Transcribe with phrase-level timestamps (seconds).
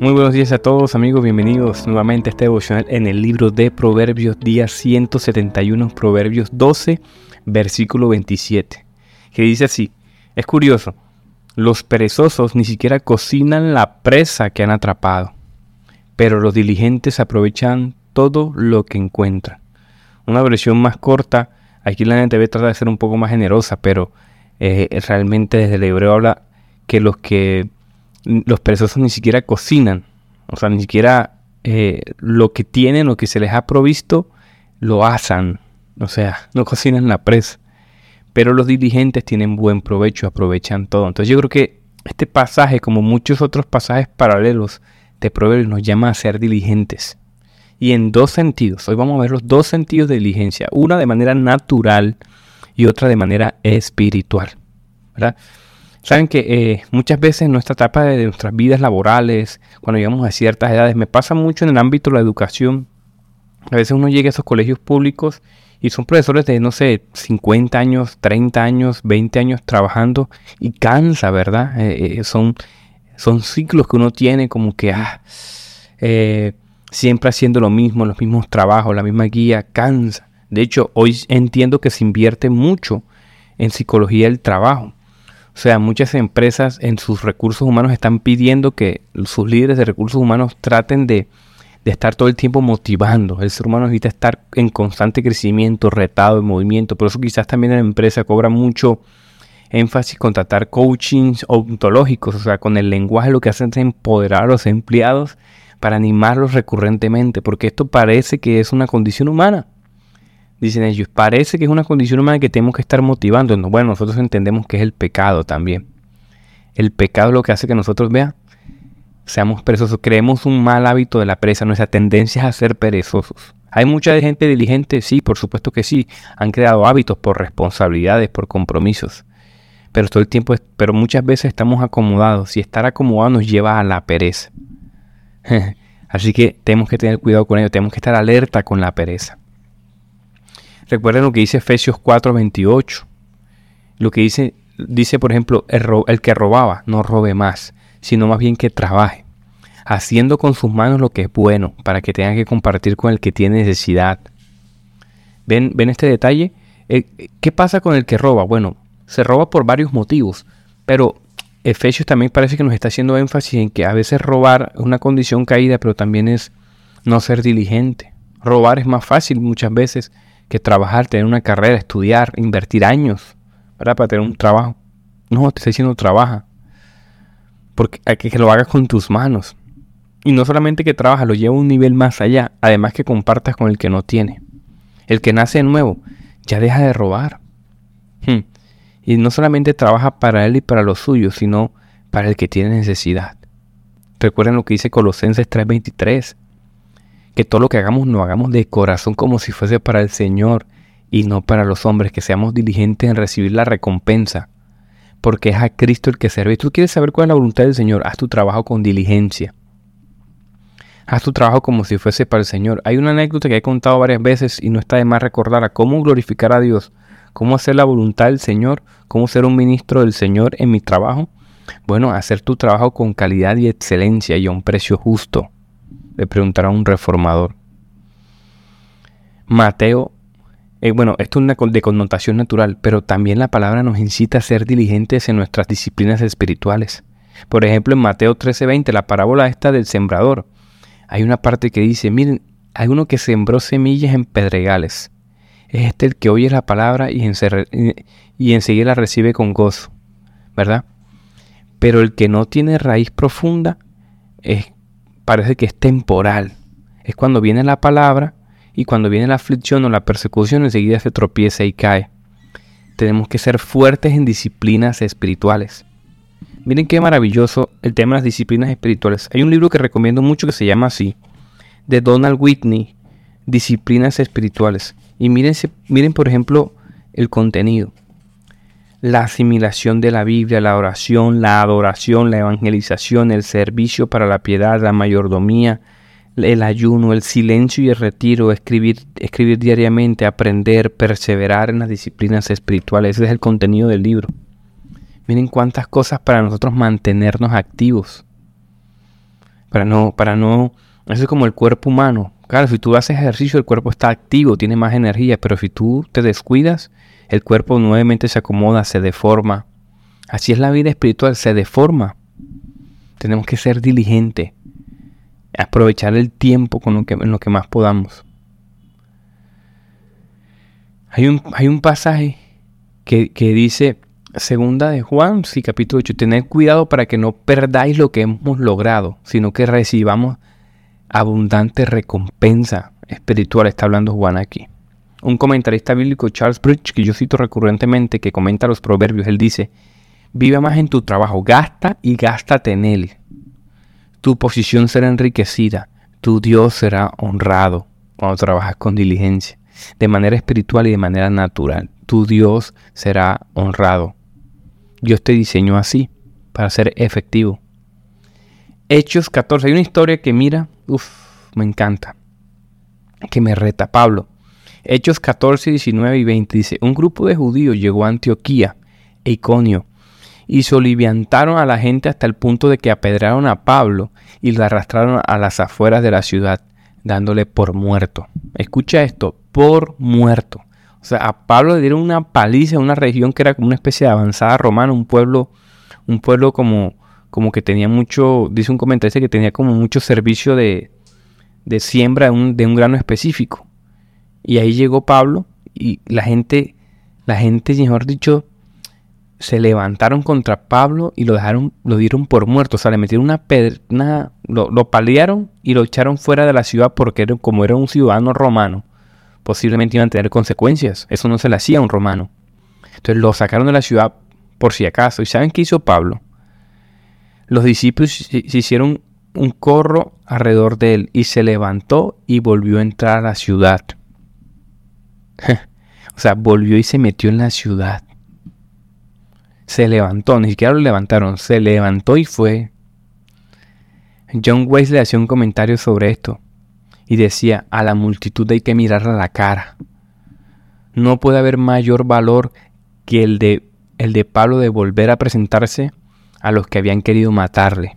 [0.00, 3.70] Muy buenos días a todos amigos, bienvenidos nuevamente a este devocional en el libro de
[3.70, 7.02] Proverbios, día 171, Proverbios 12,
[7.44, 8.86] versículo 27,
[9.30, 9.92] que dice así,
[10.36, 10.94] es curioso,
[11.54, 15.34] los perezosos ni siquiera cocinan la presa que han atrapado,
[16.16, 19.60] pero los diligentes aprovechan todo lo que encuentran.
[20.26, 21.50] Una versión más corta,
[21.84, 24.12] aquí la NTV trata de ser un poco más generosa, pero
[24.60, 26.40] eh, realmente desde el hebreo habla
[26.86, 27.68] que los que
[28.24, 30.04] los perezosos ni siquiera cocinan,
[30.46, 34.30] o sea, ni siquiera eh, lo que tienen, lo que se les ha provisto,
[34.78, 35.60] lo asan,
[35.98, 37.58] o sea, no cocinan la presa.
[38.32, 41.08] Pero los diligentes tienen buen provecho, aprovechan todo.
[41.08, 44.80] Entonces yo creo que este pasaje, como muchos otros pasajes paralelos
[45.20, 47.18] de Proverbios, nos llama a ser diligentes.
[47.80, 48.88] Y en dos sentidos.
[48.88, 50.68] Hoy vamos a ver los dos sentidos de diligencia.
[50.70, 52.18] Una de manera natural
[52.76, 54.50] y otra de manera espiritual.
[55.14, 55.36] ¿verdad?
[56.02, 60.30] Saben que eh, muchas veces en nuestra etapa de nuestras vidas laborales, cuando llegamos a
[60.30, 62.86] ciertas edades, me pasa mucho en el ámbito de la educación.
[63.70, 65.42] A veces uno llega a esos colegios públicos
[65.80, 71.30] y son profesores de, no sé, 50 años, 30 años, 20 años trabajando y cansa,
[71.30, 71.78] ¿verdad?
[71.78, 72.54] Eh, eh, son,
[73.16, 75.20] son ciclos que uno tiene como que, ah,
[76.90, 80.28] siempre haciendo lo mismo, los mismos trabajos, la misma guía, cansa.
[80.48, 83.02] De hecho, hoy entiendo que se invierte mucho
[83.58, 84.94] en psicología del trabajo.
[85.54, 90.20] O sea, muchas empresas en sus recursos humanos están pidiendo que sus líderes de recursos
[90.20, 91.28] humanos traten de,
[91.84, 93.40] estar todo el tiempo motivando.
[93.40, 96.96] El ser humano necesita estar en constante crecimiento, retado, en movimiento.
[96.96, 99.00] Por eso quizás también la empresa cobra mucho
[99.70, 102.36] énfasis con tratar coachings ontológicos.
[102.36, 105.36] O sea, con el lenguaje lo que hacen es empoderar a los empleados
[105.80, 107.42] para animarlos recurrentemente.
[107.42, 109.66] Porque esto parece que es una condición humana
[110.60, 113.56] dicen ellos, parece que es una condición humana que tenemos que estar motivando.
[113.70, 115.86] Bueno, nosotros entendemos que es el pecado también.
[116.74, 118.34] El pecado es lo que hace que nosotros vean,
[119.24, 119.98] seamos perezosos.
[120.00, 123.54] Creemos un mal hábito de la presa, nuestra tendencia es a ser perezosos.
[123.72, 125.00] ¿Hay mucha gente diligente?
[125.00, 126.08] Sí, por supuesto que sí.
[126.36, 129.24] Han creado hábitos por responsabilidades, por compromisos.
[129.92, 133.84] Pero todo el tiempo, pero muchas veces estamos acomodados y estar acomodados nos lleva a
[133.84, 134.50] la pereza.
[136.08, 139.38] Así que tenemos que tener cuidado con ello, tenemos que estar alerta con la pereza.
[140.90, 143.06] Recuerden lo que dice Efesios 4:28.
[143.98, 148.56] Lo que dice, dice por ejemplo, el, que robaba, no robe más, sino más bien
[148.56, 149.24] que trabaje,
[149.84, 153.20] haciendo con sus manos lo que es bueno, para que tenga que compartir con el
[153.20, 154.18] que tiene necesidad.
[155.46, 156.52] ¿Ven, ven este detalle?
[156.88, 157.04] Eh,
[157.40, 158.42] ¿Qué pasa con el que roba?
[158.42, 158.76] Bueno,
[159.06, 160.44] se roba por varios motivos,
[160.86, 161.20] pero
[161.62, 164.98] Efesios también parece que nos está haciendo énfasis en que a veces robar es una
[164.98, 166.50] condición caída, pero también es
[167.04, 168.12] no ser diligente.
[168.42, 170.10] Robar es más fácil muchas veces
[170.50, 173.36] que trabajar, tener una carrera, estudiar, invertir años
[173.78, 174.76] para tener un trabajo.
[175.30, 176.44] No, te estoy diciendo trabaja.
[177.76, 179.56] Porque hay que, que lo hagas con tus manos.
[180.24, 182.50] Y no solamente que trabaja, lo lleva a un nivel más allá.
[182.60, 184.42] Además que compartas con el que no tiene.
[185.06, 185.98] El que nace de nuevo
[186.44, 187.38] ya deja de robar.
[188.26, 188.40] Hmm.
[189.04, 191.72] Y no solamente trabaja para él y para los suyos, sino
[192.10, 193.36] para el que tiene necesidad.
[194.18, 196.36] Recuerden lo que dice Colosenses 3:23
[197.40, 200.66] que todo lo que hagamos lo hagamos de corazón como si fuese para el Señor
[201.10, 204.50] y no para los hombres, que seamos diligentes en recibir la recompensa,
[205.22, 206.58] porque es a Cristo el que serve.
[206.58, 209.54] tú quieres saber cuál es la voluntad del Señor, haz tu trabajo con diligencia.
[211.06, 212.82] Haz tu trabajo como si fuese para el Señor.
[212.84, 215.70] Hay una anécdota que he contado varias veces y no está de más recordar a
[215.70, 216.92] cómo glorificar a Dios,
[217.32, 221.30] cómo hacer la voluntad del Señor, cómo ser un ministro del Señor en mi trabajo.
[221.86, 225.48] Bueno, hacer tu trabajo con calidad y excelencia y a un precio justo
[226.20, 227.54] le preguntará un reformador.
[229.46, 230.12] Mateo,
[230.82, 234.42] eh, bueno, esto es una de connotación natural, pero también la palabra nos incita a
[234.42, 237.04] ser diligentes en nuestras disciplinas espirituales.
[237.48, 240.46] Por ejemplo, en Mateo 13:20, la parábola esta del sembrador,
[241.08, 242.42] hay una parte que dice, miren,
[242.74, 245.10] hay uno que sembró semillas en pedregales.
[245.70, 247.22] Es este el que oye la palabra y,
[248.36, 249.90] y enseguida la recibe con gozo,
[250.54, 250.84] ¿verdad?
[251.78, 253.78] Pero el que no tiene raíz profunda
[254.42, 254.74] es
[255.30, 256.54] parece que es temporal.
[257.04, 258.34] Es cuando viene la palabra
[258.74, 262.10] y cuando viene la aflicción o la persecución enseguida se tropieza y cae.
[262.96, 265.86] Tenemos que ser fuertes en disciplinas espirituales.
[266.64, 269.28] Miren qué maravilloso el tema de las disciplinas espirituales.
[269.32, 271.14] Hay un libro que recomiendo mucho que se llama así,
[271.86, 272.96] de Donald Whitney,
[273.46, 274.96] Disciplinas Espirituales.
[275.16, 275.54] Y miren,
[275.86, 276.74] miren por ejemplo
[277.12, 277.92] el contenido
[279.00, 284.40] la asimilación de la Biblia, la oración, la adoración, la evangelización, el servicio para la
[284.40, 285.80] piedad, la mayordomía,
[286.36, 292.50] el ayuno, el silencio y el retiro, escribir, escribir diariamente, aprender, perseverar en las disciplinas
[292.50, 293.16] espirituales.
[293.16, 294.28] Ese es el contenido del libro.
[295.26, 298.24] Miren cuántas cosas para nosotros mantenernos activos.
[299.70, 300.72] Para no, para no,
[301.06, 302.32] eso es como el cuerpo humano.
[302.48, 306.04] Claro, si tú haces ejercicio, el cuerpo está activo, tiene más energía, pero si tú
[306.10, 306.90] te descuidas,
[307.30, 309.66] el cuerpo nuevamente se acomoda, se deforma.
[310.28, 312.16] Así es la vida espiritual, se deforma.
[313.18, 314.52] Tenemos que ser diligentes,
[315.56, 318.24] aprovechar el tiempo con lo que, en lo que más podamos.
[321.08, 322.36] Hay un, hay un pasaje
[323.04, 324.00] que, que dice,
[324.34, 326.14] Segunda de Juan, sí, capítulo 8.
[326.16, 330.38] Tened cuidado para que no perdáis lo que hemos logrado, sino que recibamos
[331.08, 333.68] abundante recompensa espiritual.
[333.68, 334.68] Está hablando Juan aquí.
[335.22, 339.70] Un comentarista bíblico, Charles Bridge, que yo cito recurrentemente, que comenta los proverbios, él dice,
[340.32, 343.10] vive más en tu trabajo, gasta y gástate en él.
[344.20, 345.88] Tu posición será enriquecida,
[346.20, 347.86] tu Dios será honrado
[348.16, 349.58] cuando trabajas con diligencia,
[349.98, 351.90] de manera espiritual y de manera natural.
[352.06, 354.14] Tu Dios será honrado.
[355.00, 356.10] Dios te diseñó así,
[356.52, 357.60] para ser efectivo.
[358.88, 359.68] Hechos 14.
[359.68, 361.08] Hay una historia que mira, uff,
[361.54, 362.16] me encanta.
[363.30, 364.28] Que me reta Pablo.
[364.84, 368.76] Hechos 14, 19 y 20 dice, un grupo de judíos llegó a Antioquía
[369.24, 369.86] e Iconio
[370.46, 374.10] y soliviantaron a la gente hasta el punto de que apedraron a Pablo
[374.40, 376.62] y lo arrastraron a las afueras de la ciudad,
[377.04, 378.26] dándole por muerto.
[378.54, 380.62] Escucha esto, por muerto.
[381.00, 384.06] O sea, a Pablo le dieron una paliza una región que era como una especie
[384.06, 385.50] de avanzada romana, un pueblo,
[386.06, 386.94] un pueblo como,
[387.30, 390.90] como que tenía mucho, dice un comentarista que tenía como mucho servicio de,
[391.64, 393.66] de siembra de un, de un grano específico.
[394.42, 396.74] Y ahí llegó Pablo y la gente,
[397.26, 398.44] la gente, mejor dicho,
[399.38, 402.76] se levantaron contra Pablo y lo dejaron, lo dieron por muerto.
[402.76, 406.64] O sea, le metieron una pedra, lo, lo, paliaron y lo echaron fuera de la
[406.64, 408.84] ciudad porque era, como era un ciudadano romano
[409.42, 411.06] posiblemente iban a tener consecuencias.
[411.10, 412.30] Eso no se le hacía a un romano.
[412.96, 414.14] Entonces lo sacaron de la ciudad
[414.58, 415.22] por si acaso.
[415.22, 416.20] ¿Y saben qué hizo Pablo?
[417.46, 419.00] Los discípulos se hicieron
[419.34, 423.80] un corro alrededor de él y se levantó y volvió a entrar a la ciudad.
[426.16, 428.04] o sea, volvió y se metió en la ciudad.
[429.66, 432.72] Se levantó, ni siquiera lo levantaron, se levantó y fue.
[434.44, 436.40] John Weiss le hacía un comentario sobre esto
[437.06, 439.76] y decía, a la multitud hay que mirarla a la cara.
[440.94, 442.52] No puede haber mayor valor
[443.04, 445.92] que el de, el de Pablo de volver a presentarse
[446.40, 447.96] a los que habían querido matarle.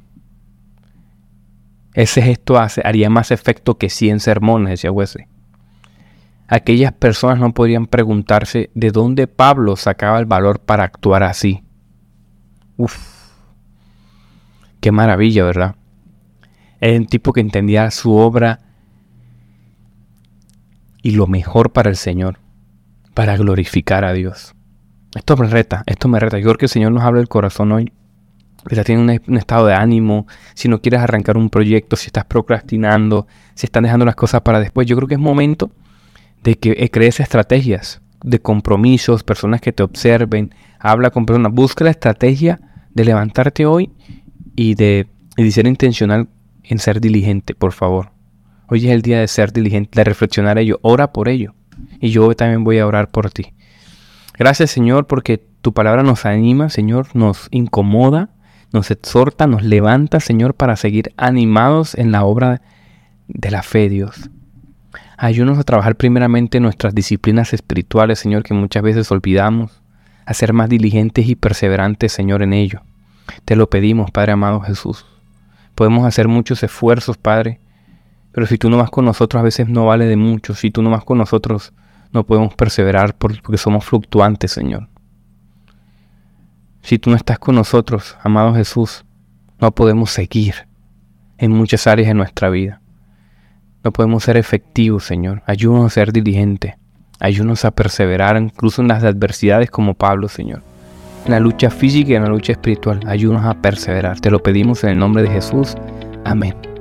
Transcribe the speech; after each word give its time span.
Ese 1.94 2.22
gesto 2.22 2.58
hace, 2.58 2.82
haría 2.84 3.10
más 3.10 3.32
efecto 3.32 3.78
que 3.78 3.90
100 3.90 4.20
sermones, 4.20 4.72
decía 4.72 4.92
Wesley. 4.92 5.28
Aquellas 6.48 6.94
personas 6.94 7.40
no 7.40 7.54
podrían 7.54 7.88
preguntarse 7.88 8.70
de 8.76 8.92
dónde 8.92 9.28
Pablo 9.28 9.76
sacaba 9.76 10.20
el 10.20 10.26
valor 10.26 10.60
para 10.60 10.84
actuar 10.84 11.24
así. 11.24 11.64
Uf, 12.78 12.98
qué 14.82 14.92
maravilla, 14.92 15.46
¿verdad? 15.46 15.76
Era 16.82 17.00
un 17.00 17.08
tipo 17.08 17.32
que 17.32 17.42
entendía 17.42 17.90
su 17.92 18.14
obra 18.14 18.60
y 21.02 21.12
lo 21.12 21.28
mejor 21.28 21.72
para 21.72 21.90
el 21.90 21.96
Señor, 21.96 22.40
para 23.14 23.38
glorificar 23.38 24.04
a 24.04 24.14
Dios. 24.14 24.54
Esto 25.16 25.38
me 25.38 25.48
reta, 25.48 25.84
esto 25.86 26.08
me 26.08 26.20
reta. 26.20 26.40
Yo 26.40 26.46
creo 26.46 26.58
que 26.58 26.66
el 26.66 26.70
Señor 26.70 26.92
nos 26.92 27.04
habla 27.04 27.20
del 27.20 27.30
corazón 27.30 27.72
hoy. 27.72 27.94
Quizás 28.68 28.86
tienes 28.86 29.22
un, 29.28 29.38
estado 29.38 29.68
de 29.68 29.76
ánimo, 29.76 30.26
si 30.56 30.70
no 30.70 30.82
quieres 30.82 31.02
arrancar 31.02 31.38
un 31.38 31.50
proyecto, 31.50 31.96
si 31.96 32.08
estás 32.08 32.26
procrastinando, 32.26 33.28
si 33.56 33.66
están 33.66 33.84
dejando 33.84 34.06
las 34.06 34.16
cosas 34.16 34.42
para 34.42 34.60
después. 34.60 34.88
Yo 34.88 34.96
creo 34.96 35.08
que 35.08 35.16
es 35.16 35.20
momento 35.20 35.72
de 36.44 36.56
que 36.56 36.72
eh, 36.72 36.90
crees 36.90 37.20
estrategias 37.20 38.02
de 38.24 38.40
compromisos, 38.40 39.24
personas 39.24 39.62
que 39.62 39.74
te 39.74 39.84
observen, 39.84 40.54
habla 40.80 41.10
con 41.10 41.26
personas, 41.26 41.54
busca 41.54 41.84
la 41.84 41.92
estrategia 41.92 42.60
de 42.94 43.06
levantarte 43.06 43.66
hoy 43.66 43.92
y 44.56 44.76
de, 44.76 45.08
y 45.36 45.44
de 45.44 45.52
ser 45.52 45.68
intencional 45.68 46.30
en 46.64 46.80
ser 46.80 47.02
diligente, 47.02 47.56
por 47.56 47.72
favor. 47.72 48.12
Hoy 48.68 48.86
es 48.86 48.92
el 48.92 49.02
día 49.02 49.20
de 49.20 49.28
ser 49.28 49.52
diligente, 49.52 50.00
de 50.00 50.04
reflexionar 50.04 50.58
ello. 50.58 50.80
Ora 50.82 51.12
por 51.12 51.28
ello. 51.28 51.54
Y 52.00 52.12
yo 52.12 52.34
también 52.36 52.64
voy 52.64 52.80
a 52.80 52.88
orar 52.88 53.10
por 53.10 53.30
ti. 53.30 53.54
Gracias 54.38 54.72
Señor 54.72 55.06
porque 55.08 55.38
tu 55.62 55.74
palabra 55.74 56.04
nos 56.04 56.26
anima, 56.26 56.70
Señor, 56.70 57.08
nos 57.14 57.48
incomoda, 57.52 58.30
nos 58.72 58.90
exhorta, 58.92 59.48
nos 59.48 59.64
levanta, 59.64 60.20
Señor, 60.20 60.56
para 60.56 60.76
seguir 60.76 61.14
animados 61.18 61.96
en 61.96 62.12
la 62.12 62.26
obra 62.26 62.62
de 63.28 63.52
la 63.52 63.64
fe, 63.64 63.90
Dios. 63.90 64.30
Ayúdanos 65.24 65.58
a 65.58 65.64
trabajar 65.64 65.96
primeramente 65.96 66.60
nuestras 66.60 66.94
disciplinas 66.94 67.54
espirituales, 67.54 68.20
Señor, 68.20 68.44
que 68.44 68.54
muchas 68.54 68.84
veces 68.84 69.10
olvidamos, 69.10 69.82
a 70.26 70.34
ser 70.34 70.52
más 70.52 70.68
diligentes 70.68 71.30
y 71.30 71.38
perseverantes, 71.38 72.12
Señor, 72.12 72.44
en 72.44 72.52
ello. 72.52 72.82
Te 73.46 73.56
lo 73.56 73.70
pedimos, 73.70 74.12
Padre 74.12 74.34
amado 74.34 74.60
Jesús. 74.60 75.06
Podemos 75.76 76.06
hacer 76.06 76.28
muchos 76.28 76.62
esfuerzos, 76.62 77.16
Padre, 77.16 77.62
pero 78.34 78.48
si 78.48 78.58
tú 78.58 78.70
no 78.70 78.76
vas 78.76 78.90
con 78.90 79.06
nosotros 79.06 79.40
a 79.40 79.44
veces 79.46 79.70
no 79.70 79.86
vale 79.86 80.08
de 80.08 80.18
mucho. 80.18 80.56
Si 80.56 80.72
tú 80.72 80.82
no 80.82 80.90
vas 80.90 81.06
con 81.06 81.20
nosotros 81.20 81.72
no 82.12 82.26
podemos 82.26 82.54
perseverar 82.56 83.16
porque 83.16 83.58
somos 83.58 83.86
fluctuantes, 83.86 84.52
Señor. 84.52 84.90
Si 86.82 87.00
tú 87.00 87.12
no 87.12 87.16
estás 87.16 87.40
con 87.40 87.56
nosotros, 87.56 88.18
amado 88.24 88.56
Jesús, 88.56 89.06
no 89.58 89.72
podemos 89.72 90.12
seguir 90.12 90.68
en 91.38 91.52
muchas 91.52 91.88
áreas 91.88 92.10
de 92.10 92.14
nuestra 92.14 92.50
vida. 92.50 92.82
No 93.84 93.92
podemos 93.92 94.24
ser 94.24 94.38
efectivos, 94.38 95.04
Señor. 95.04 95.44
Ayúdanos 95.46 95.88
a 95.88 95.90
ser 95.90 96.14
diligentes. 96.14 96.76
Ayúdanos 97.20 97.66
a 97.66 97.72
perseverar 97.72 98.38
incluso 98.38 98.82
en 98.82 98.88
las 98.88 99.04
adversidades 99.04 99.70
como 99.70 99.94
Pablo, 99.94 100.28
Señor. 100.28 100.62
En 101.26 101.32
la 101.32 101.40
lucha 101.40 101.70
física 101.70 102.12
y 102.12 102.16
en 102.16 102.24
la 102.24 102.30
lucha 102.30 102.54
espiritual. 102.54 103.02
Ayúdanos 103.08 103.46
a 103.46 103.56
perseverar. 103.56 104.20
Te 104.20 104.32
lo 104.32 104.42
pedimos 104.42 104.84
en 104.84 104.92
el 104.92 105.00
nombre 105.00 105.24
de 105.24 105.30
Jesús. 105.30 105.76
Amén. 106.26 106.73